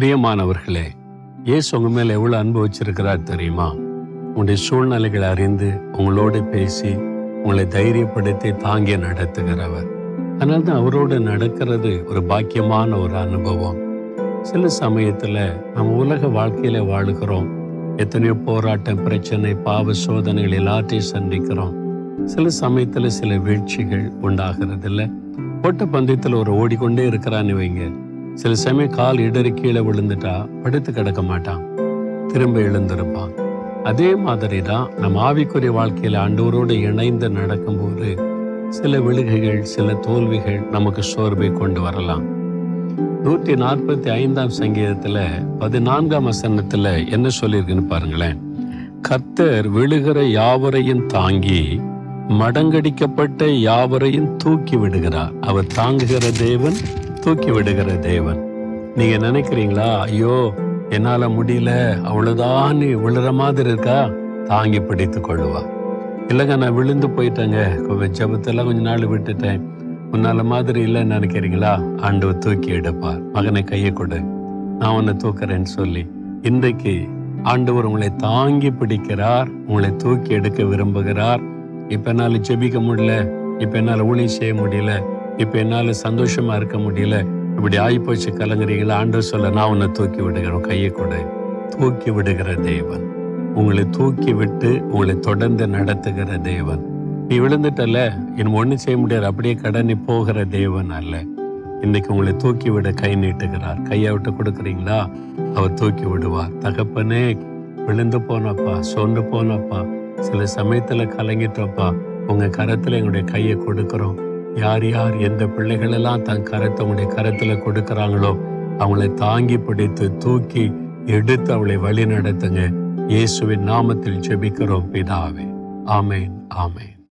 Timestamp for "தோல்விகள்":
39.94-40.58